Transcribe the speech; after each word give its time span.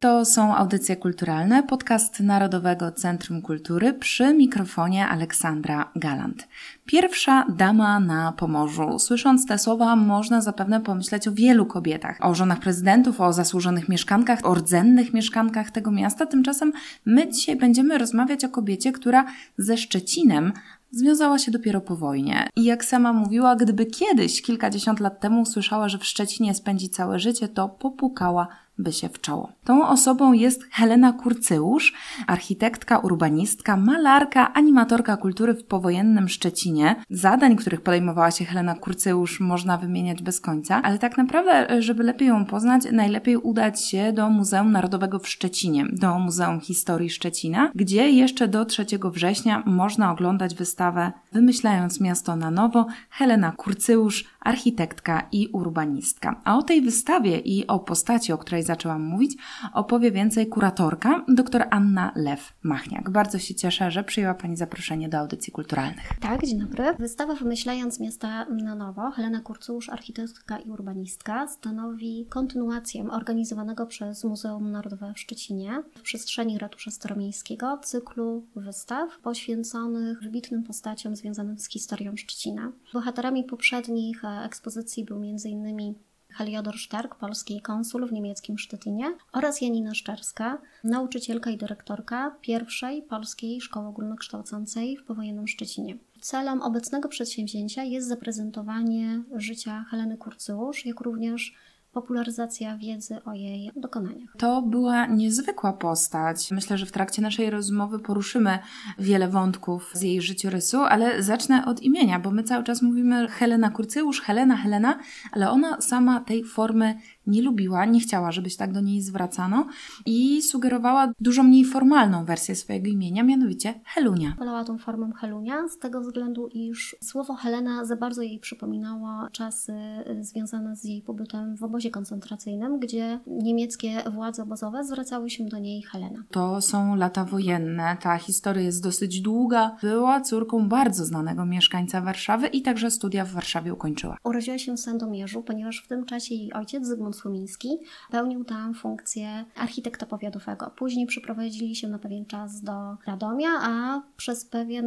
To 0.00 0.24
są 0.24 0.56
audycje 0.56 0.96
kulturalne, 0.96 1.62
podcast 1.62 2.20
Narodowego 2.20 2.92
Centrum 2.92 3.42
Kultury 3.42 3.92
przy 3.92 4.34
mikrofonie 4.34 5.08
Aleksandra 5.08 5.90
Galant. 5.96 6.48
Pierwsza 6.86 7.46
dama 7.48 8.00
na 8.00 8.32
Pomorzu. 8.32 8.98
Słysząc 8.98 9.46
te 9.46 9.58
słowa, 9.58 9.96
można 9.96 10.40
zapewne 10.40 10.80
pomyśleć 10.80 11.28
o 11.28 11.32
wielu 11.32 11.66
kobietach, 11.66 12.18
o 12.20 12.34
żonach 12.34 12.60
prezydentów, 12.60 13.20
o 13.20 13.32
zasłużonych 13.32 13.88
mieszkankach, 13.88 14.38
o 14.42 14.54
rdzennych 14.54 15.14
mieszkankach 15.14 15.70
tego 15.70 15.90
miasta. 15.90 16.26
Tymczasem 16.26 16.72
my 17.06 17.30
dzisiaj 17.30 17.56
będziemy 17.56 17.98
rozmawiać 17.98 18.44
o 18.44 18.48
kobiecie, 18.48 18.92
która 18.92 19.24
ze 19.58 19.76
Szczecinem 19.76 20.52
związała 20.90 21.38
się 21.38 21.50
dopiero 21.50 21.80
po 21.80 21.96
wojnie. 21.96 22.48
I 22.56 22.64
jak 22.64 22.84
sama 22.84 23.12
mówiła, 23.12 23.56
gdyby 23.56 23.86
kiedyś, 23.86 24.42
kilkadziesiąt 24.42 25.00
lat 25.00 25.20
temu, 25.20 25.40
usłyszała, 25.40 25.88
że 25.88 25.98
w 25.98 26.04
Szczecinie 26.04 26.54
spędzi 26.54 26.88
całe 26.88 27.18
życie, 27.18 27.48
to 27.48 27.68
popukała 27.68 28.48
by 28.78 28.92
się 28.92 29.08
w 29.08 29.20
czoło. 29.20 29.52
Tą 29.70 29.88
osobą 29.88 30.32
jest 30.32 30.64
Helena 30.70 31.12
Kurcyłusz, 31.12 31.94
architektka, 32.26 32.98
urbanistka, 32.98 33.76
malarka, 33.76 34.52
animatorka 34.52 35.16
kultury 35.16 35.54
w 35.54 35.64
powojennym 35.64 36.28
Szczecinie. 36.28 36.96
Zadań, 37.10 37.56
których 37.56 37.80
podejmowała 37.80 38.30
się 38.30 38.44
Helena 38.44 38.74
Kurcyłusz, 38.74 39.40
można 39.40 39.76
wymieniać 39.78 40.22
bez 40.22 40.40
końca, 40.40 40.82
ale 40.82 40.98
tak 40.98 41.18
naprawdę, 41.18 41.82
żeby 41.82 42.02
lepiej 42.02 42.28
ją 42.28 42.44
poznać, 42.44 42.82
najlepiej 42.92 43.36
udać 43.36 43.84
się 43.84 44.12
do 44.12 44.30
Muzeum 44.30 44.72
Narodowego 44.72 45.18
w 45.18 45.28
Szczecinie, 45.28 45.84
do 45.92 46.18
Muzeum 46.18 46.60
Historii 46.60 47.10
Szczecina, 47.10 47.70
gdzie 47.74 48.10
jeszcze 48.10 48.48
do 48.48 48.64
3 48.64 48.86
września 49.04 49.62
można 49.66 50.12
oglądać 50.12 50.54
wystawę 50.54 51.12
Wymyślając 51.32 52.00
miasto 52.00 52.36
na 52.36 52.50
nowo 52.50 52.86
Helena 53.10 53.52
Kurcyłusz, 53.52 54.24
architektka 54.40 55.28
i 55.32 55.48
urbanistka. 55.52 56.40
A 56.44 56.58
o 56.58 56.62
tej 56.62 56.82
wystawie 56.82 57.38
i 57.38 57.66
o 57.66 57.78
postaci, 57.78 58.32
o 58.32 58.38
której 58.38 58.62
zaczęłam 58.62 59.02
mówić, 59.02 59.36
opowie 59.72 60.12
więcej 60.12 60.46
kuratorka, 60.46 61.24
dr 61.28 61.66
Anna 61.70 62.12
Lew-Machniak. 62.16 63.10
Bardzo 63.10 63.38
się 63.38 63.54
cieszę, 63.54 63.90
że 63.90 64.04
przyjęła 64.04 64.34
Pani 64.34 64.56
zaproszenie 64.56 65.08
do 65.08 65.18
audycji 65.18 65.52
kulturalnych. 65.52 66.18
Tak, 66.20 66.46
dzień 66.46 66.58
dobry. 66.58 66.84
Wystawa 66.98 67.34
Wymyślając 67.34 68.00
Miasta 68.00 68.44
na 68.44 68.74
Nowo, 68.74 69.10
Helena 69.10 69.40
Kurcusz, 69.40 69.88
architektka 69.88 70.58
i 70.58 70.70
urbanistka, 70.70 71.48
stanowi 71.48 72.26
kontynuację 72.28 73.10
organizowanego 73.10 73.86
przez 73.86 74.24
Muzeum 74.24 74.70
Narodowe 74.70 75.12
w 75.14 75.20
Szczecinie 75.20 75.82
w 75.96 76.02
przestrzeni 76.02 76.58
ratusza 76.58 76.90
staromiejskiego 76.90 77.78
cyklu 77.82 78.46
wystaw 78.56 79.18
poświęconych 79.18 80.22
wybitnym 80.22 80.62
postaciom 80.62 81.16
związanym 81.16 81.58
z 81.58 81.68
historią 81.68 82.16
Szczecina. 82.16 82.72
Bohaterami 82.92 83.44
poprzednich 83.44 84.24
e, 84.24 84.44
ekspozycji 84.44 85.04
był 85.04 85.16
m.in. 85.16 85.94
Heliodor 86.32 86.76
Szterk, 86.78 87.14
polski 87.14 87.60
konsul 87.60 88.06
w 88.06 88.12
niemieckim 88.12 88.58
Sztetynie 88.58 89.14
oraz 89.32 89.60
Janina 89.60 89.94
Szczerska, 89.94 90.58
nauczycielka 90.84 91.50
i 91.50 91.56
dyrektorka 91.56 92.36
pierwszej 92.40 93.02
polskiej 93.02 93.60
szkoły 93.60 93.86
ogólnokształcącej 93.86 94.96
w 94.96 95.04
powojennym 95.04 95.48
Szczecinie. 95.48 95.96
Celem 96.20 96.62
obecnego 96.62 97.08
przedsięwzięcia 97.08 97.82
jest 97.82 98.08
zaprezentowanie 98.08 99.22
życia 99.36 99.84
Heleny 99.90 100.16
Kurcyłusz, 100.16 100.86
jak 100.86 101.00
również 101.00 101.54
popularyzacja 101.92 102.78
wiedzy 102.78 103.24
o 103.24 103.32
jej 103.32 103.70
dokonaniach. 103.76 104.28
To 104.38 104.62
była 104.62 105.06
niezwykła 105.06 105.72
postać. 105.72 106.50
Myślę, 106.50 106.78
że 106.78 106.86
w 106.86 106.92
trakcie 106.92 107.22
naszej 107.22 107.50
rozmowy 107.50 107.98
poruszymy 107.98 108.58
wiele 108.98 109.28
wątków 109.28 109.90
z 109.94 110.02
jej 110.02 110.22
życiorysu, 110.22 110.80
ale 110.80 111.22
zacznę 111.22 111.64
od 111.66 111.82
imienia, 111.82 112.20
bo 112.20 112.30
my 112.30 112.44
cały 112.44 112.64
czas 112.64 112.82
mówimy 112.82 113.28
Helena 113.28 113.70
Kurcyłusz, 113.70 114.20
Helena, 114.20 114.56
Helena, 114.56 114.98
ale 115.32 115.50
ona 115.50 115.80
sama 115.80 116.20
tej 116.20 116.44
formy 116.44 116.94
nie 117.26 117.42
lubiła, 117.42 117.84
nie 117.84 118.00
chciała, 118.00 118.32
żeby 118.32 118.50
się 118.50 118.56
tak 118.56 118.72
do 118.72 118.80
niej 118.80 119.00
zwracano 119.02 119.66
i 120.06 120.42
sugerowała 120.42 121.12
dużo 121.20 121.42
mniej 121.42 121.64
formalną 121.64 122.24
wersję 122.24 122.54
swojego 122.54 122.88
imienia, 122.88 123.22
mianowicie 123.22 123.80
Helunia. 123.84 124.34
Wolała 124.38 124.64
tą 124.64 124.78
formę 124.78 125.12
Helunia 125.20 125.68
z 125.68 125.78
tego 125.78 126.00
względu, 126.00 126.48
iż 126.52 126.96
słowo 127.02 127.34
Helena 127.34 127.84
za 127.84 127.96
bardzo 127.96 128.22
jej 128.22 128.38
przypominało 128.38 129.28
czasy 129.32 129.72
y, 130.10 130.24
związane 130.24 130.76
z 130.76 130.84
jej 130.84 131.02
pobytem 131.02 131.56
w 131.56 131.62
obozie 131.62 131.79
koncentracyjnym, 131.88 132.80
gdzie 132.80 133.20
niemieckie 133.26 134.02
władze 134.10 134.42
obozowe 134.42 134.84
zwracały 134.84 135.30
się 135.30 135.44
do 135.44 135.58
niej 135.58 135.82
Helena. 135.82 136.22
To 136.30 136.60
są 136.60 136.96
lata 136.96 137.24
wojenne, 137.24 137.96
ta 138.00 138.18
historia 138.18 138.62
jest 138.62 138.82
dosyć 138.82 139.20
długa. 139.20 139.76
Była 139.82 140.20
córką 140.20 140.68
bardzo 140.68 141.04
znanego 141.04 141.46
mieszkańca 141.46 142.00
Warszawy 142.00 142.46
i 142.46 142.62
także 142.62 142.90
studia 142.90 143.24
w 143.24 143.32
Warszawie 143.32 143.72
ukończyła. 143.72 144.16
Urodziła 144.24 144.58
się 144.58 144.74
w 144.74 144.80
Sandomierzu, 144.80 145.42
ponieważ 145.42 145.82
w 145.84 145.88
tym 145.88 146.04
czasie 146.04 146.34
jej 146.34 146.52
ojciec 146.52 146.86
Zygmunt 146.86 147.16
Słomiński 147.16 147.68
pełnił 148.10 148.44
tam 148.44 148.74
funkcję 148.74 149.44
architekta 149.56 150.06
powiatowego. 150.06 150.70
Później 150.76 151.06
przeprowadzili 151.06 151.76
się 151.76 151.88
na 151.88 151.98
pewien 151.98 152.26
czas 152.26 152.62
do 152.62 152.96
Radomia, 153.06 153.50
a 153.60 154.02
przez 154.16 154.44
pewien 154.44 154.86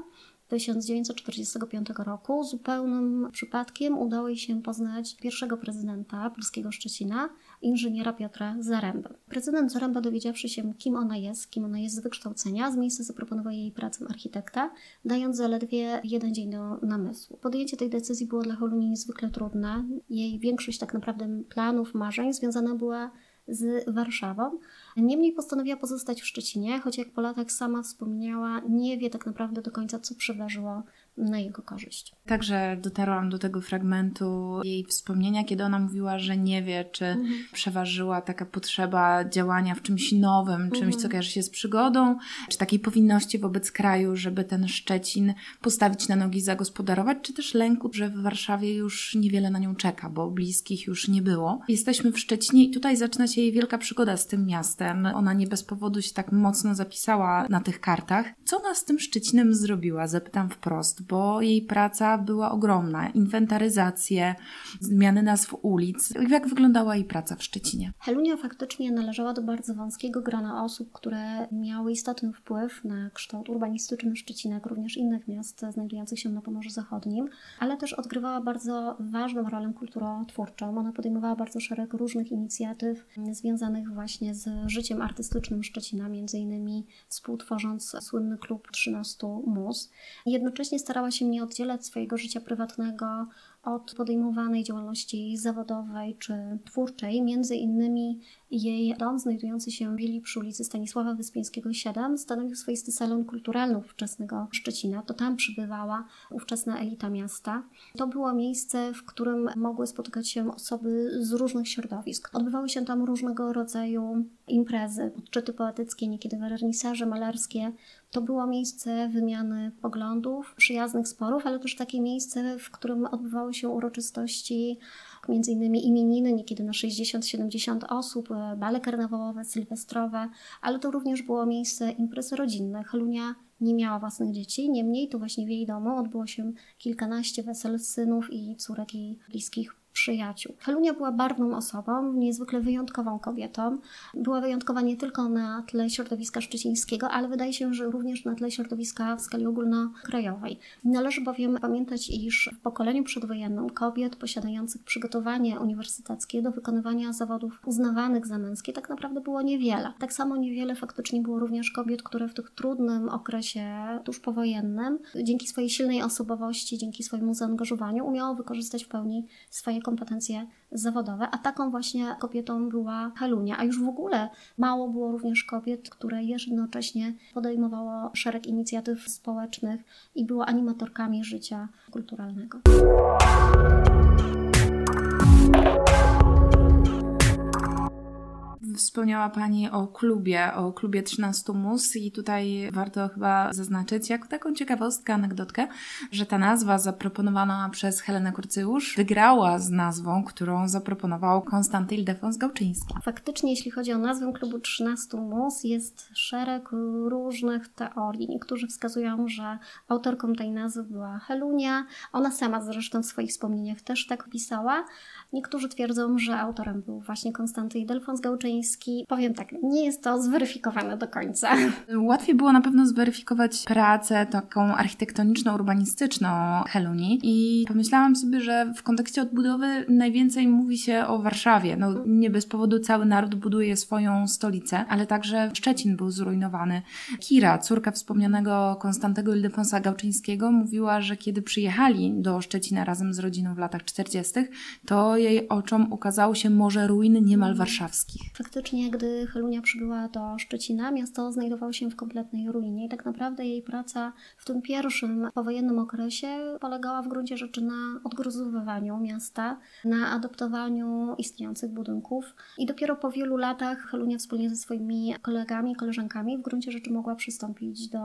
1945 0.48 1.88
roku 1.98 2.44
zupełnym 2.44 3.28
przypadkiem 3.32 3.98
udało 3.98 4.28
jej 4.28 4.36
się 4.36 4.62
poznać 4.62 5.16
pierwszego 5.16 5.56
prezydenta 5.56 6.30
polskiego 6.30 6.72
Szczecina, 6.72 7.28
inżyniera 7.62 8.12
Piotra 8.12 8.56
Zaręby. 8.60 9.08
Prezydent 9.28 9.72
Zaręba 9.72 10.00
dowiedziawszy 10.00 10.48
się, 10.48 10.74
kim 10.74 10.96
ona 10.96 11.16
jest, 11.16 11.50
kim 11.50 11.64
ona 11.64 11.78
jest 11.78 11.96
z 11.96 12.00
wykształcenia, 12.00 12.72
z 12.72 12.76
miejsca 12.76 13.04
zaproponował 13.04 13.52
jej 13.52 13.72
pracę 13.72 14.04
architekta, 14.08 14.70
dając 15.04 15.36
zaledwie 15.36 16.00
jeden 16.04 16.34
dzień 16.34 16.50
do 16.50 16.76
namysłu. 16.76 17.36
Podjęcie 17.36 17.76
tej 17.76 17.90
decyzji 17.90 18.26
było 18.26 18.42
dla 18.42 18.56
Holuni 18.56 18.90
niezwykle 18.90 19.30
trudne. 19.30 19.84
Jej 20.10 20.38
większość 20.38 20.78
tak 20.78 20.94
naprawdę 20.94 21.28
planów, 21.48 21.94
marzeń 21.94 22.32
związana 22.32 22.74
była 22.74 23.10
z 23.48 23.94
Warszawą. 23.94 24.58
Niemniej 24.96 25.32
postanowiła 25.32 25.76
pozostać 25.76 26.22
w 26.22 26.26
Szczecinie, 26.26 26.80
choć 26.80 26.98
jak 26.98 27.10
po 27.10 27.20
latach 27.20 27.52
sama 27.52 27.82
wspomniała, 27.82 28.60
nie 28.68 28.98
wie 28.98 29.10
tak 29.10 29.26
naprawdę 29.26 29.62
do 29.62 29.70
końca, 29.70 29.98
co 29.98 30.14
przeważyło 30.14 30.82
na 31.16 31.38
jego 31.38 31.62
korzyść. 31.62 32.12
Także 32.26 32.76
dotarłam 32.82 33.30
do 33.30 33.38
tego 33.38 33.60
fragmentu 33.60 34.60
jej 34.64 34.84
wspomnienia, 34.84 35.44
kiedy 35.44 35.64
ona 35.64 35.78
mówiła, 35.78 36.18
że 36.18 36.36
nie 36.36 36.62
wie, 36.62 36.84
czy 36.92 37.04
mhm. 37.04 37.34
przeważyła 37.52 38.20
taka 38.20 38.46
potrzeba 38.46 39.24
działania 39.24 39.74
w 39.74 39.82
czymś 39.82 40.12
nowym, 40.12 40.70
czymś, 40.70 40.94
mhm. 40.94 41.02
co 41.02 41.08
kojarzy 41.08 41.30
się 41.30 41.42
z 41.42 41.50
przygodą, 41.50 42.18
czy 42.48 42.58
takiej 42.58 42.78
powinności 42.78 43.38
wobec 43.38 43.72
kraju, 43.72 44.16
żeby 44.16 44.44
ten 44.44 44.68
Szczecin 44.68 45.34
postawić 45.60 46.08
na 46.08 46.16
nogi, 46.16 46.40
zagospodarować, 46.40 47.18
czy 47.22 47.32
też 47.32 47.54
lęku, 47.54 47.90
że 47.92 48.10
w 48.10 48.22
Warszawie 48.22 48.74
już 48.74 49.14
niewiele 49.14 49.50
na 49.50 49.58
nią 49.58 49.76
czeka, 49.76 50.10
bo 50.10 50.30
bliskich 50.30 50.86
już 50.86 51.08
nie 51.08 51.22
było. 51.22 51.60
Jesteśmy 51.68 52.12
w 52.12 52.18
Szczecinie 52.18 52.64
i 52.64 52.70
tutaj 52.70 52.96
zaczyna 52.96 53.26
się 53.26 53.40
jej 53.40 53.52
wielka 53.52 53.78
przygoda 53.78 54.16
z 54.16 54.26
tym 54.26 54.46
miastem. 54.46 55.06
Ona 55.06 55.32
nie 55.32 55.46
bez 55.46 55.64
powodu 55.64 56.02
się 56.02 56.14
tak 56.14 56.32
mocno 56.32 56.74
zapisała 56.74 57.46
na 57.48 57.60
tych 57.60 57.80
kartach. 57.80 58.26
Co 58.46 58.56
ona 58.56 58.74
z 58.74 58.84
tym 58.84 58.98
Szczecinem 58.98 59.54
zrobiła? 59.54 60.06
Zapytam 60.06 60.50
wprost 60.50 61.02
bo 61.02 61.42
jej 61.42 61.62
praca 61.62 62.18
była 62.18 62.50
ogromna. 62.50 63.08
Inwentaryzacje, 63.08 64.34
zmiany 64.80 65.22
nazw 65.22 65.54
ulic. 65.62 66.12
Jak 66.28 66.48
wyglądała 66.48 66.96
jej 66.96 67.04
praca 67.04 67.36
w 67.36 67.42
Szczecinie? 67.42 67.92
Helunia 67.98 68.36
faktycznie 68.36 68.92
należała 68.92 69.32
do 69.32 69.42
bardzo 69.42 69.74
wąskiego 69.74 70.22
grona 70.22 70.64
osób, 70.64 70.92
które 70.92 71.48
miały 71.52 71.92
istotny 71.92 72.32
wpływ 72.32 72.84
na 72.84 73.10
kształt 73.10 73.48
urbanistyczny 73.48 74.16
Szczecina, 74.16 74.54
jak 74.54 74.66
również 74.66 74.96
innych 74.96 75.28
miast 75.28 75.60
znajdujących 75.70 76.18
się 76.18 76.28
na 76.28 76.40
Pomorzu 76.40 76.70
Zachodnim, 76.70 77.28
ale 77.58 77.76
też 77.76 77.92
odgrywała 77.92 78.40
bardzo 78.40 78.96
ważną 79.00 79.50
rolę 79.50 79.72
kulturotwórczą. 79.78 80.78
Ona 80.78 80.92
podejmowała 80.92 81.36
bardzo 81.36 81.60
szereg 81.60 81.92
różnych 81.92 82.32
inicjatyw 82.32 83.06
związanych 83.32 83.94
właśnie 83.94 84.34
z 84.34 84.48
życiem 84.66 85.02
artystycznym 85.02 85.62
Szczecina, 85.62 86.08
między 86.08 86.38
innymi 86.38 86.86
współtworząc 87.08 87.96
słynny 88.00 88.35
klub 88.38 88.70
13 88.72 89.26
Mus. 89.46 89.90
Jednocześnie 90.26 90.78
starała 90.78 91.10
się 91.10 91.24
nie 91.24 91.42
oddzielać 91.42 91.86
swojego 91.86 92.18
życia 92.18 92.40
prywatnego 92.40 93.26
od 93.66 93.94
podejmowanej 93.94 94.64
działalności 94.64 95.36
zawodowej 95.36 96.16
czy 96.18 96.34
twórczej. 96.64 97.22
Między 97.22 97.56
innymi 97.56 98.20
jej 98.50 98.94
dom 98.98 99.18
znajdujący 99.18 99.70
się 99.70 99.92
w 99.92 99.96
Wili 99.96 100.20
przy 100.20 100.40
ulicy 100.40 100.64
Stanisława 100.64 101.14
Wyspiańskiego 101.14 101.72
7 101.72 102.18
stanowił 102.18 102.56
swoisty 102.56 102.92
salon 102.92 103.24
kulturalny 103.24 103.78
ówczesnego 103.78 104.48
Szczecina. 104.50 105.02
To 105.02 105.14
tam 105.14 105.36
przybywała 105.36 106.04
ówczesna 106.30 106.80
elita 106.80 107.10
miasta. 107.10 107.62
To 107.96 108.06
było 108.06 108.34
miejsce, 108.34 108.94
w 108.94 109.04
którym 109.04 109.48
mogły 109.56 109.86
spotykać 109.86 110.28
się 110.28 110.54
osoby 110.54 111.10
z 111.20 111.32
różnych 111.32 111.68
środowisk. 111.68 112.30
Odbywały 112.32 112.68
się 112.68 112.84
tam 112.84 113.04
różnego 113.04 113.52
rodzaju 113.52 114.24
imprezy, 114.48 115.12
odczyty 115.18 115.52
poetyckie, 115.52 116.08
niekiedy 116.08 116.36
wernisaże 116.36 117.06
malarskie. 117.06 117.72
To 118.10 118.20
było 118.20 118.46
miejsce 118.46 119.08
wymiany 119.08 119.72
poglądów, 119.82 120.54
przyjaznych 120.56 121.08
sporów, 121.08 121.46
ale 121.46 121.58
też 121.58 121.76
takie 121.76 122.00
miejsce, 122.00 122.58
w 122.58 122.70
którym 122.70 123.06
odbywały 123.06 123.54
się 123.54 123.68
uroczystości, 123.68 124.78
między 125.28 125.52
innymi 125.52 125.86
imieniny, 125.86 126.32
niekiedy 126.32 126.64
na 126.64 126.72
60-70 126.72 127.84
osób, 127.88 128.30
e, 128.30 128.56
bale 128.56 128.80
karnawałowe, 128.80 129.44
sylwestrowe, 129.44 130.28
ale 130.62 130.78
to 130.78 130.90
również 130.90 131.22
było 131.22 131.46
miejsce 131.46 131.90
imprez 131.90 132.32
rodzinnych. 132.32 132.86
Helunia 132.86 133.34
nie 133.60 133.74
miała 133.74 133.98
własnych 133.98 134.32
dzieci, 134.32 134.70
niemniej 134.70 135.08
to 135.08 135.18
właśnie 135.18 135.46
w 135.46 135.50
jej 135.50 135.66
domu 135.66 135.96
odbyło 135.96 136.26
się 136.26 136.52
kilkanaście 136.78 137.42
wesel 137.42 137.78
synów 137.78 138.32
i 138.32 138.56
córek 138.56 138.94
jej 138.94 139.18
bliskich 139.28 139.85
przyjaciół. 139.96 140.54
Helunia 140.58 140.94
była 140.94 141.12
barwną 141.12 141.56
osobą, 141.56 142.12
niezwykle 142.12 142.60
wyjątkową 142.60 143.18
kobietą. 143.18 143.78
Była 144.14 144.40
wyjątkowa 144.40 144.80
nie 144.80 144.96
tylko 144.96 145.28
na 145.28 145.62
tle 145.62 145.90
środowiska 145.90 146.40
szczecińskiego, 146.40 147.10
ale 147.10 147.28
wydaje 147.28 147.52
się, 147.52 147.74
że 147.74 147.84
również 147.84 148.24
na 148.24 148.34
tle 148.34 148.50
środowiska 148.50 149.16
w 149.16 149.20
skali 149.20 149.46
ogólnokrajowej. 149.46 150.58
Należy 150.84 151.20
bowiem 151.20 151.58
pamiętać, 151.60 152.10
iż 152.10 152.50
w 152.54 152.58
pokoleniu 152.58 153.04
przedwojennym 153.04 153.70
kobiet 153.70 154.16
posiadających 154.16 154.84
przygotowanie 154.84 155.60
uniwersyteckie 155.60 156.42
do 156.42 156.50
wykonywania 156.50 157.12
zawodów 157.12 157.60
uznawanych 157.66 158.26
za 158.26 158.38
męskie 158.38 158.72
tak 158.72 158.88
naprawdę 158.88 159.20
było 159.20 159.42
niewiele. 159.42 159.92
Tak 159.98 160.12
samo 160.12 160.36
niewiele 160.36 160.74
faktycznie 160.74 161.22
było 161.22 161.38
również 161.38 161.70
kobiet, 161.70 162.02
które 162.02 162.28
w 162.28 162.34
tych 162.34 162.50
trudnym 162.50 163.08
okresie 163.08 163.66
tuż 164.04 164.20
powojennym, 164.20 164.98
dzięki 165.22 165.48
swojej 165.48 165.70
silnej 165.70 166.02
osobowości, 166.02 166.78
dzięki 166.78 167.02
swojemu 167.02 167.34
zaangażowaniu, 167.34 168.06
umiało 168.06 168.34
wykorzystać 168.34 168.84
w 168.84 168.88
pełni 168.88 169.26
swoje 169.50 169.85
kompetencje 169.86 170.46
zawodowe, 170.72 171.28
a 171.30 171.38
taką 171.38 171.70
właśnie 171.70 172.16
kobietą 172.18 172.68
była 172.68 173.12
Helunia. 173.16 173.58
A 173.58 173.64
już 173.64 173.80
w 173.80 173.88
ogóle 173.88 174.28
mało 174.58 174.88
było 174.88 175.12
również 175.12 175.44
kobiet, 175.44 175.90
które 175.90 176.22
jednocześnie 176.22 177.12
podejmowało 177.34 178.10
szereg 178.14 178.46
inicjatyw 178.46 179.08
społecznych 179.08 179.80
i 180.14 180.24
było 180.24 180.46
animatorkami 180.46 181.24
życia 181.24 181.68
kulturalnego. 181.90 182.58
Wspomniała 188.76 189.28
Pani 189.28 189.70
o 189.70 189.86
klubie, 189.86 190.54
o 190.54 190.72
klubie 190.72 191.02
13 191.02 191.52
Mus 191.52 191.96
i 191.96 192.12
tutaj 192.12 192.70
warto 192.72 193.08
chyba 193.08 193.52
zaznaczyć, 193.52 194.10
jako 194.10 194.28
taką 194.28 194.54
ciekawostkę, 194.54 195.14
anegdotkę, 195.14 195.68
że 196.12 196.26
ta 196.26 196.38
nazwa 196.38 196.78
zaproponowana 196.78 197.68
przez 197.72 198.00
Helenę 198.00 198.32
Kurcyusz 198.32 198.96
wygrała 198.96 199.58
z 199.58 199.70
nazwą, 199.70 200.24
którą 200.24 200.68
zaproponował 200.68 201.42
Konstanty 201.42 201.94
Ildefons 201.94 202.36
Gałczyński. 202.36 202.94
Faktycznie, 203.02 203.50
jeśli 203.50 203.70
chodzi 203.70 203.92
o 203.92 203.98
nazwę 203.98 204.32
klubu 204.32 204.58
13 204.58 205.16
Mus, 205.16 205.64
jest 205.64 206.10
szereg 206.14 206.68
różnych 207.08 207.68
teorii. 207.68 208.28
Niektórzy 208.28 208.66
wskazują, 208.66 209.28
że 209.28 209.58
autorką 209.88 210.32
tej 210.32 210.50
nazwy 210.50 210.84
była 210.84 211.18
Helunia. 211.18 211.86
Ona 212.12 212.30
sama 212.30 212.62
zresztą 212.62 213.02
w 213.02 213.06
swoich 213.06 213.30
wspomnieniach 213.30 213.80
też 213.80 214.06
tak 214.06 214.28
pisała. 214.30 214.84
Niektórzy 215.32 215.68
twierdzą, 215.68 216.18
że 216.18 216.38
autorem 216.38 216.82
był 216.82 217.00
właśnie 217.00 217.32
Konstanty 217.32 217.78
Ildefons 217.78 218.20
Gałczyński, 218.20 218.65
Powiem 219.08 219.34
tak, 219.34 219.52
nie 219.62 219.84
jest 219.84 220.02
to 220.02 220.22
zweryfikowane 220.22 220.96
do 220.96 221.08
końca. 221.08 221.56
Łatwiej 221.96 222.34
było 222.34 222.52
na 222.52 222.60
pewno 222.60 222.86
zweryfikować 222.86 223.64
pracę 223.64 224.26
taką 224.30 224.74
architektoniczno-urbanistyczną 224.74 226.62
Heluni 226.68 227.20
i 227.22 227.64
pomyślałam 227.68 228.16
sobie, 228.16 228.40
że 228.40 228.72
w 228.76 228.82
kontekście 228.82 229.22
odbudowy 229.22 229.84
najwięcej 229.88 230.48
mówi 230.48 230.78
się 230.78 231.04
o 231.06 231.18
Warszawie. 231.18 231.76
No, 231.76 231.92
nie 232.06 232.30
bez 232.30 232.46
powodu 232.46 232.78
cały 232.78 233.06
naród 233.06 233.34
buduje 233.34 233.76
swoją 233.76 234.28
stolicę, 234.28 234.84
ale 234.88 235.06
także 235.06 235.50
Szczecin 235.54 235.96
był 235.96 236.10
zrujnowany. 236.10 236.82
Kira, 237.20 237.58
córka 237.58 237.90
wspomnianego 237.90 238.76
Konstantego 238.80 239.34
Ildefonsa 239.34 239.80
Gałczyńskiego, 239.80 240.52
mówiła, 240.52 241.00
że 241.00 241.16
kiedy 241.16 241.42
przyjechali 241.42 242.12
do 242.16 242.40
Szczecina 242.40 242.84
razem 242.84 243.14
z 243.14 243.18
rodziną 243.18 243.54
w 243.54 243.58
latach 243.58 243.84
40., 243.84 244.34
to 244.86 245.16
jej 245.16 245.48
oczom 245.48 245.92
ukazało 245.92 246.34
się 246.34 246.50
morze 246.50 246.86
ruin 246.86 247.24
niemal 247.24 247.54
warszawskich 247.54 248.22
Faktycznie, 248.56 248.90
gdy 248.90 249.26
Helunia 249.26 249.62
przybyła 249.62 250.08
do 250.08 250.38
Szczecina, 250.38 250.90
miasto 250.90 251.32
znajdowało 251.32 251.72
się 251.72 251.90
w 251.90 251.96
kompletnej 251.96 252.52
ruinie 252.52 252.86
i 252.86 252.88
tak 252.88 253.04
naprawdę 253.04 253.46
jej 253.46 253.62
praca 253.62 254.12
w 254.36 254.44
tym 254.44 254.62
pierwszym 254.62 255.28
powojennym 255.34 255.78
okresie 255.78 256.56
polegała 256.60 257.02
w 257.02 257.08
gruncie 257.08 257.36
rzeczy 257.36 257.64
na 257.64 258.00
odgruzowywaniu 258.04 258.98
miasta, 258.98 259.58
na 259.84 260.10
adoptowaniu 260.10 261.14
istniejących 261.18 261.70
budynków 261.70 262.34
i 262.58 262.66
dopiero 262.66 262.96
po 262.96 263.10
wielu 263.10 263.36
latach 263.36 263.78
Helunia 263.78 264.18
wspólnie 264.18 264.50
ze 264.50 264.56
swoimi 264.56 265.14
kolegami, 265.22 265.76
koleżankami 265.76 266.38
w 266.38 266.42
gruncie 266.42 266.72
rzeczy 266.72 266.92
mogła 266.92 267.14
przystąpić 267.14 267.88
do 267.88 267.98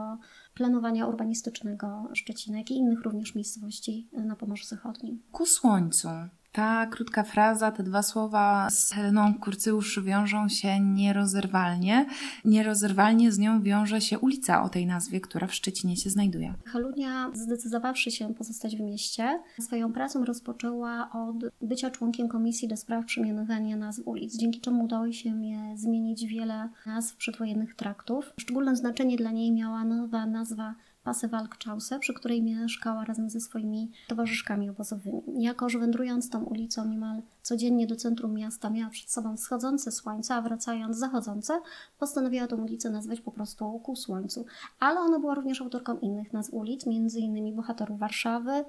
planowania 0.54 1.06
urbanistycznego 1.06 2.08
Szczecina, 2.14 2.58
jak 2.58 2.70
i 2.70 2.74
innych 2.74 3.02
również 3.02 3.34
miejscowości 3.34 4.08
na 4.12 4.36
Pomorzu 4.36 4.64
Zachodnim. 4.64 5.22
Ku 5.30 5.46
słońcu. 5.46 6.08
Ta 6.52 6.86
krótka 6.86 7.22
fraza, 7.22 7.70
te 7.70 7.82
dwa 7.82 8.02
słowa 8.02 8.70
z 8.70 8.90
Heleną 8.92 9.34
Kurcyusz 9.34 10.00
wiążą 10.02 10.48
się 10.48 10.80
nierozerwalnie. 10.80 12.06
Nierozerwalnie 12.44 13.32
z 13.32 13.38
nią 13.38 13.62
wiąże 13.62 14.00
się 14.00 14.18
ulica 14.18 14.62
o 14.62 14.68
tej 14.68 14.86
nazwie, 14.86 15.20
która 15.20 15.46
w 15.46 15.54
Szczecinie 15.54 15.96
się 15.96 16.10
znajduje. 16.10 16.54
Helunia, 16.64 17.30
zdecydowawszy 17.34 18.10
się 18.10 18.34
pozostać 18.34 18.76
w 18.76 18.80
mieście, 18.80 19.42
swoją 19.60 19.92
pracę 19.92 20.24
rozpoczęła 20.24 21.10
od 21.12 21.36
bycia 21.62 21.90
członkiem 21.90 22.28
komisji 22.28 22.68
do 22.68 22.76
spraw 22.76 23.04
przemianowania 23.04 23.76
nazw 23.76 24.02
ulic, 24.04 24.36
dzięki 24.36 24.60
czemu 24.60 24.84
udało 24.84 25.12
się 25.12 25.44
je 25.44 25.76
zmienić 25.76 26.26
wiele 26.26 26.68
nazw 26.86 27.16
przedwojennych 27.16 27.74
traktów. 27.74 28.32
Szczególne 28.40 28.76
znaczenie 28.76 29.16
dla 29.16 29.30
niej 29.30 29.52
miała 29.52 29.84
nowa 29.84 30.26
nazwa 30.26 30.74
Pasewalk 31.04 31.58
Czause, 31.58 31.98
przy 31.98 32.14
której 32.14 32.42
mieszkała 32.42 33.04
razem 33.04 33.30
ze 33.30 33.40
swoimi 33.40 33.90
towarzyszkami 34.08 34.70
obozowymi. 34.70 35.22
Jako, 35.38 35.68
że 35.68 35.78
wędrując 35.78 36.30
tą 36.30 36.44
ulicą 36.44 36.88
niemal 36.88 37.22
codziennie 37.42 37.86
do 37.86 37.96
centrum 37.96 38.34
miasta 38.34 38.70
miała 38.70 38.90
przed 38.90 39.10
sobą 39.10 39.36
wschodzące 39.36 39.92
słońce, 39.92 40.34
a 40.34 40.42
wracając 40.42 40.98
zachodzące, 40.98 41.60
postanowiła 41.98 42.46
tę 42.46 42.56
ulicę 42.56 42.90
nazwać 42.90 43.20
po 43.20 43.32
prostu 43.32 43.80
ku 43.80 43.96
słońcu. 43.96 44.46
Ale 44.80 45.00
ona 45.00 45.18
była 45.18 45.34
również 45.34 45.60
autorką 45.60 45.98
innych 45.98 46.32
nazw 46.32 46.54
ulic, 46.54 46.86
innymi 46.86 47.52
bohaterów 47.52 47.98
Warszawy, 47.98 48.64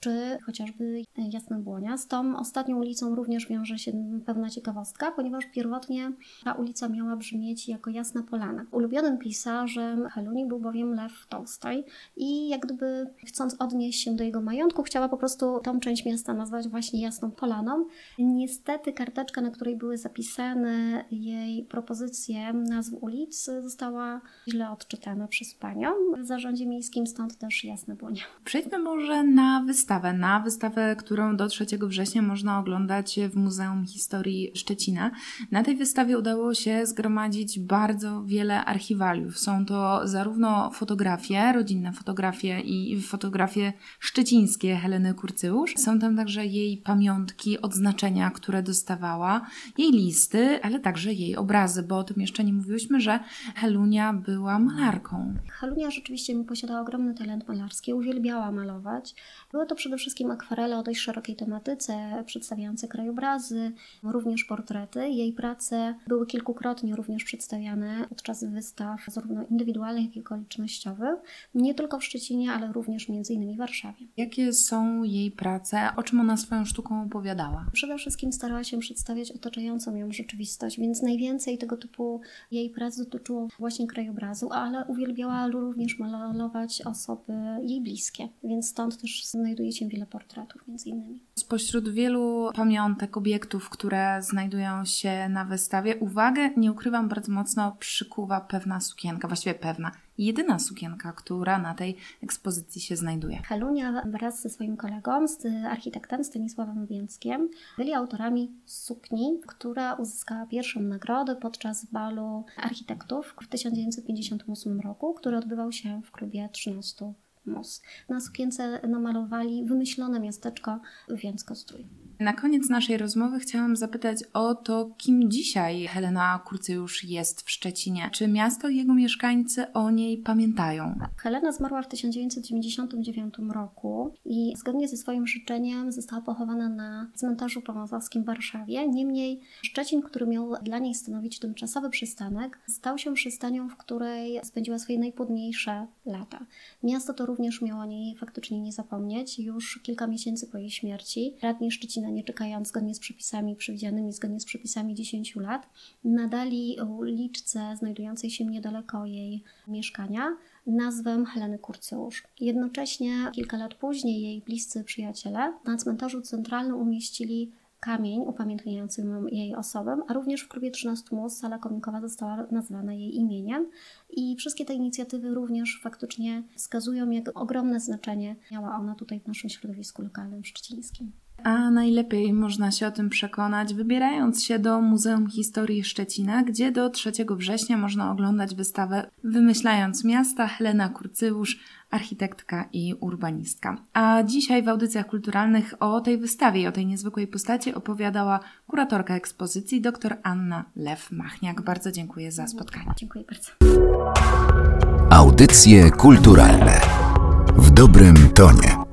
czy 0.00 0.38
chociażby 0.46 1.02
Jasna 1.32 1.58
Błonia. 1.58 1.96
Z 1.96 2.06
tą 2.06 2.36
ostatnią 2.36 2.76
ulicą 2.78 3.14
również 3.14 3.48
wiąże 3.48 3.78
się 3.78 3.92
pewna 4.26 4.50
ciekawostka, 4.50 5.12
ponieważ 5.12 5.44
pierwotnie 5.54 6.12
ta 6.44 6.52
ulica 6.52 6.88
miała 6.88 7.16
brzmieć 7.16 7.68
jako 7.68 7.90
Jasna 7.90 8.22
Polana. 8.22 8.66
Ulubionym 8.70 9.18
pisarzem 9.18 10.08
Heluni 10.08 10.46
był 10.46 10.60
bowiem 10.60 10.94
Lew 10.94 11.26
Tolstoj 11.28 11.84
i 12.16 12.48
jak 12.48 12.60
gdyby 12.60 13.06
chcąc 13.26 13.56
odnieść 13.58 14.04
się 14.04 14.16
do 14.16 14.24
jego 14.24 14.40
majątku, 14.40 14.82
chciała 14.82 15.08
po 15.08 15.16
prostu 15.16 15.60
tą 15.60 15.80
część 15.80 16.04
miasta 16.04 16.34
nazwać 16.34 16.68
właśnie 16.68 17.02
Jasną 17.02 17.30
Polaną. 17.30 17.86
Niestety 18.18 18.92
karteczka, 18.92 19.40
na 19.40 19.50
której 19.50 19.76
były 19.76 19.98
zapisane 19.98 21.04
jej 21.10 21.64
propozycje 21.64 22.52
nazw 22.52 22.92
ulic 23.00 23.50
została 23.62 24.20
źle 24.48 24.70
odczytana 24.70 25.28
przez 25.28 25.54
panią 25.54 25.88
w 26.22 26.26
zarządzie 26.26 26.66
miejskim, 26.66 27.06
stąd 27.06 27.38
też 27.38 27.64
Jasna 27.64 27.94
Błonia. 27.94 28.22
Przejdźmy 28.44 28.78
może 28.78 29.24
na 29.24 29.62
wystawę 29.66 29.85
wystawę, 29.86 30.12
na 30.12 30.40
wystawę, 30.40 30.96
którą 30.96 31.36
do 31.36 31.48
3 31.48 31.66
września 31.82 32.22
można 32.22 32.58
oglądać 32.58 33.20
w 33.30 33.36
Muzeum 33.36 33.86
Historii 33.86 34.50
Szczecina. 34.54 35.10
Na 35.50 35.62
tej 35.62 35.76
wystawie 35.76 36.18
udało 36.18 36.54
się 36.54 36.86
zgromadzić 36.86 37.60
bardzo 37.60 38.22
wiele 38.24 38.64
archiwaliów. 38.64 39.38
Są 39.38 39.66
to 39.66 40.08
zarówno 40.08 40.70
fotografie, 40.70 41.52
rodzinne 41.52 41.92
fotografie 41.92 42.60
i 42.60 43.02
fotografie 43.02 43.72
szczecińskie 44.00 44.76
Heleny 44.76 45.14
Kurcyusz. 45.14 45.74
Są 45.76 45.98
tam 45.98 46.16
także 46.16 46.46
jej 46.46 46.76
pamiątki, 46.76 47.60
odznaczenia, 47.60 48.30
które 48.30 48.62
dostawała, 48.62 49.46
jej 49.78 49.92
listy, 49.92 50.62
ale 50.62 50.80
także 50.80 51.12
jej 51.12 51.36
obrazy, 51.36 51.82
bo 51.82 51.98
o 51.98 52.04
tym 52.04 52.20
jeszcze 52.20 52.44
nie 52.44 52.52
mówiłyśmy, 52.52 53.00
że 53.00 53.20
Helunia 53.54 54.12
była 54.12 54.58
malarką. 54.58 55.34
Helunia 55.48 55.90
rzeczywiście 55.90 56.44
posiadała 56.44 56.80
ogromny 56.80 57.14
talent 57.14 57.48
malarski, 57.48 57.94
uwielbiała 57.94 58.52
malować. 58.52 59.14
Były 59.52 59.66
to 59.66 59.75
przede 59.76 59.96
wszystkim 59.96 60.30
akwarele 60.30 60.78
o 60.78 60.82
dość 60.82 61.00
szerokiej 61.00 61.36
tematyce, 61.36 62.22
przedstawiające 62.26 62.88
krajobrazy, 62.88 63.72
również 64.02 64.44
portrety. 64.44 65.08
Jej 65.08 65.32
prace 65.32 65.94
były 66.06 66.26
kilkukrotnie 66.26 66.96
również 66.96 67.24
przedstawiane 67.24 68.06
podczas 68.08 68.44
wystaw 68.44 69.00
zarówno 69.08 69.44
indywidualnych, 69.50 70.04
jak 70.04 70.16
i 70.16 70.20
okolicznościowych, 70.20 71.16
nie 71.54 71.74
tylko 71.74 71.98
w 71.98 72.04
Szczecinie, 72.04 72.52
ale 72.52 72.72
również 72.72 73.08
między 73.08 73.34
innymi 73.34 73.54
w 73.54 73.58
Warszawie. 73.58 74.06
Jakie 74.16 74.52
są 74.52 75.02
jej 75.02 75.30
prace? 75.30 75.88
O 75.96 76.02
czym 76.02 76.20
ona 76.20 76.36
swoją 76.36 76.64
sztuką 76.64 77.02
opowiadała? 77.02 77.66
Przede 77.72 77.98
wszystkim 77.98 78.32
starała 78.32 78.64
się 78.64 78.78
przedstawiać 78.78 79.32
otaczającą 79.32 79.96
ją 79.96 80.12
rzeczywistość, 80.12 80.80
więc 80.80 81.02
najwięcej 81.02 81.58
tego 81.58 81.76
typu 81.76 82.20
jej 82.50 82.70
prac 82.70 82.98
dotyczyło 82.98 83.48
właśnie 83.58 83.86
krajobrazu, 83.86 84.48
ale 84.52 84.84
uwielbiała 84.84 85.48
również 85.48 85.98
malować 85.98 86.82
osoby 86.82 87.32
jej 87.62 87.80
bliskie, 87.80 88.28
więc 88.44 88.68
stąd 88.68 89.00
też 89.00 89.24
znajduje 89.24 89.65
wiele 89.88 90.06
portretów 90.06 90.68
między 90.68 90.88
innymi. 90.88 91.20
Spośród 91.38 91.88
wielu 91.88 92.50
pamiątek, 92.54 93.16
obiektów, 93.16 93.70
które 93.70 94.22
znajdują 94.22 94.84
się 94.84 95.28
na 95.28 95.44
wystawie, 95.44 95.96
uwagę, 95.96 96.50
nie 96.56 96.72
ukrywam, 96.72 97.08
bardzo 97.08 97.32
mocno 97.32 97.76
przykuwa 97.78 98.40
pewna 98.40 98.80
sukienka, 98.80 99.28
właściwie 99.28 99.54
pewna, 99.54 99.90
jedyna 100.18 100.58
sukienka, 100.58 101.12
która 101.12 101.58
na 101.58 101.74
tej 101.74 101.96
ekspozycji 102.22 102.80
się 102.80 102.96
znajduje. 102.96 103.42
Helunia 103.42 104.02
wraz 104.06 104.42
ze 104.42 104.50
swoim 104.50 104.76
kolegą, 104.76 105.28
z 105.28 105.46
architektem 105.64 106.24
Stanisławem 106.24 106.86
Więckiem, 106.86 107.48
byli 107.76 107.94
autorami 107.94 108.52
sukni, 108.64 109.40
która 109.46 109.94
uzyskała 109.94 110.46
pierwszą 110.46 110.80
nagrodę 110.80 111.36
podczas 111.36 111.84
balu 111.84 112.44
architektów 112.56 113.34
w 113.42 113.48
1958 113.48 114.80
roku, 114.80 115.14
który 115.14 115.36
odbywał 115.36 115.72
się 115.72 116.00
w 116.04 116.10
klubie 116.10 116.48
13 116.52 117.12
mus. 117.46 117.82
Na 118.08 118.20
sukience 118.20 118.80
namalowali 118.88 119.64
wymyślone 119.64 120.20
miasteczko 120.20 120.80
Więckostrój. 121.08 121.86
Na 122.20 122.32
koniec 122.32 122.68
naszej 122.70 122.96
rozmowy 122.96 123.38
chciałam 123.38 123.76
zapytać 123.76 124.18
o 124.32 124.54
to, 124.54 124.90
kim 124.98 125.30
dzisiaj 125.30 125.86
Helena 125.86 126.40
Kurcyjusz 126.46 127.04
jest 127.04 127.42
w 127.42 127.50
Szczecinie. 127.50 128.10
Czy 128.12 128.28
miasto 128.28 128.68
i 128.68 128.76
jego 128.76 128.94
mieszkańcy 128.94 129.72
o 129.72 129.90
niej 129.90 130.18
pamiętają? 130.18 130.98
Helena 131.16 131.52
zmarła 131.52 131.82
w 131.82 131.88
1999 131.88 133.34
roku 133.52 134.14
i 134.24 134.52
zgodnie 134.56 134.88
ze 134.88 134.96
swoim 134.96 135.26
życzeniem 135.26 135.92
została 135.92 136.22
pochowana 136.22 136.68
na 136.68 137.10
cmentarzu 137.14 137.62
pomazowskim 137.62 138.22
w 138.22 138.26
Warszawie. 138.26 138.88
Niemniej 138.88 139.40
Szczecin, 139.62 140.02
który 140.02 140.26
miał 140.26 140.54
dla 140.62 140.78
niej 140.78 140.94
stanowić 140.94 141.38
tymczasowy 141.38 141.90
przystanek, 141.90 142.58
stał 142.66 142.98
się 142.98 143.14
przystanią, 143.14 143.68
w 143.68 143.76
której 143.76 144.40
spędziła 144.44 144.78
swoje 144.78 144.98
najpłodniejsze 144.98 145.86
lata. 146.06 146.46
Miasto 146.82 147.14
to 147.14 147.26
również 147.26 147.62
miało 147.62 147.82
o 147.82 147.86
niej 147.86 148.16
faktycznie 148.16 148.60
nie 148.60 148.72
zapomnieć. 148.72 149.38
Już 149.38 149.80
kilka 149.82 150.06
miesięcy 150.06 150.46
po 150.46 150.58
jej 150.58 150.70
śmierci 150.70 151.34
radni 151.42 151.70
Szczecina 151.70 152.05
nie 152.12 152.24
czekając 152.24 152.68
zgodnie 152.68 152.94
z 152.94 152.98
przepisami 152.98 153.56
przewidzianymi, 153.56 154.12
zgodnie 154.12 154.40
z 154.40 154.44
przepisami 154.44 154.94
10 154.94 155.36
lat, 155.36 155.68
nadali 156.04 156.76
uliczce 156.98 157.76
znajdującej 157.78 158.30
się 158.30 158.44
niedaleko 158.44 159.06
jej 159.06 159.42
mieszkania 159.68 160.36
nazwę 160.66 161.24
Heleny 161.34 161.58
Kurcyusz. 161.58 162.24
Jednocześnie 162.40 163.30
kilka 163.32 163.56
lat 163.56 163.74
później 163.74 164.22
jej 164.22 164.40
bliscy 164.40 164.84
przyjaciele 164.84 165.52
na 165.64 165.76
cmentarzu 165.76 166.22
centralnym 166.22 166.76
umieścili 166.76 167.52
kamień 167.80 168.20
upamiętniający 168.20 169.04
jej 169.32 169.54
osobę, 169.54 170.02
a 170.08 170.12
również 170.12 170.40
w 170.40 170.48
klubie 170.48 170.70
13 170.70 171.16
Mus 171.16 171.36
sala 171.36 171.58
kominkowa 171.58 172.00
została 172.00 172.46
nazwana 172.50 172.94
jej 172.94 173.16
imieniem 173.16 173.70
i 174.10 174.36
wszystkie 174.36 174.64
te 174.64 174.74
inicjatywy 174.74 175.34
również 175.34 175.80
faktycznie 175.82 176.42
wskazują, 176.54 177.10
jak 177.10 177.24
ogromne 177.34 177.80
znaczenie 177.80 178.36
miała 178.52 178.76
ona 178.76 178.94
tutaj 178.94 179.20
w 179.20 179.26
naszym 179.26 179.50
środowisku 179.50 180.02
lokalnym 180.02 180.44
szczecińskim. 180.44 181.12
A 181.44 181.70
najlepiej 181.70 182.32
można 182.32 182.70
się 182.70 182.86
o 182.86 182.90
tym 182.90 183.10
przekonać, 183.10 183.74
wybierając 183.74 184.44
się 184.44 184.58
do 184.58 184.80
Muzeum 184.80 185.30
Historii 185.30 185.84
Szczecina, 185.84 186.42
gdzie 186.42 186.72
do 186.72 186.90
3 186.90 187.12
września 187.30 187.76
można 187.76 188.10
oglądać 188.10 188.54
wystawę 188.54 189.10
Wymyślając 189.24 190.04
miasta 190.04 190.46
Helena 190.46 190.88
Kurcyłusz, 190.88 191.58
architektka 191.90 192.68
i 192.72 192.94
urbanistka. 193.00 193.76
A 193.92 194.22
dzisiaj 194.22 194.62
w 194.62 194.68
audycjach 194.68 195.06
kulturalnych 195.06 195.74
o 195.80 196.00
tej 196.00 196.18
wystawie 196.18 196.60
i 196.60 196.66
o 196.66 196.72
tej 196.72 196.86
niezwykłej 196.86 197.26
postaci 197.26 197.74
opowiadała 197.74 198.40
kuratorka 198.66 199.14
ekspozycji 199.14 199.80
dr 199.80 200.16
Anna 200.22 200.64
Lew-Machniak. 200.76 201.60
Bardzo 201.60 201.92
dziękuję 201.92 202.32
za 202.32 202.46
spotkanie. 202.46 202.92
Dziękuję 202.96 203.24
bardzo. 203.24 203.50
Audycje 205.10 205.90
kulturalne 205.90 206.80
w 207.56 207.70
dobrym 207.70 208.16
tonie. 208.34 208.85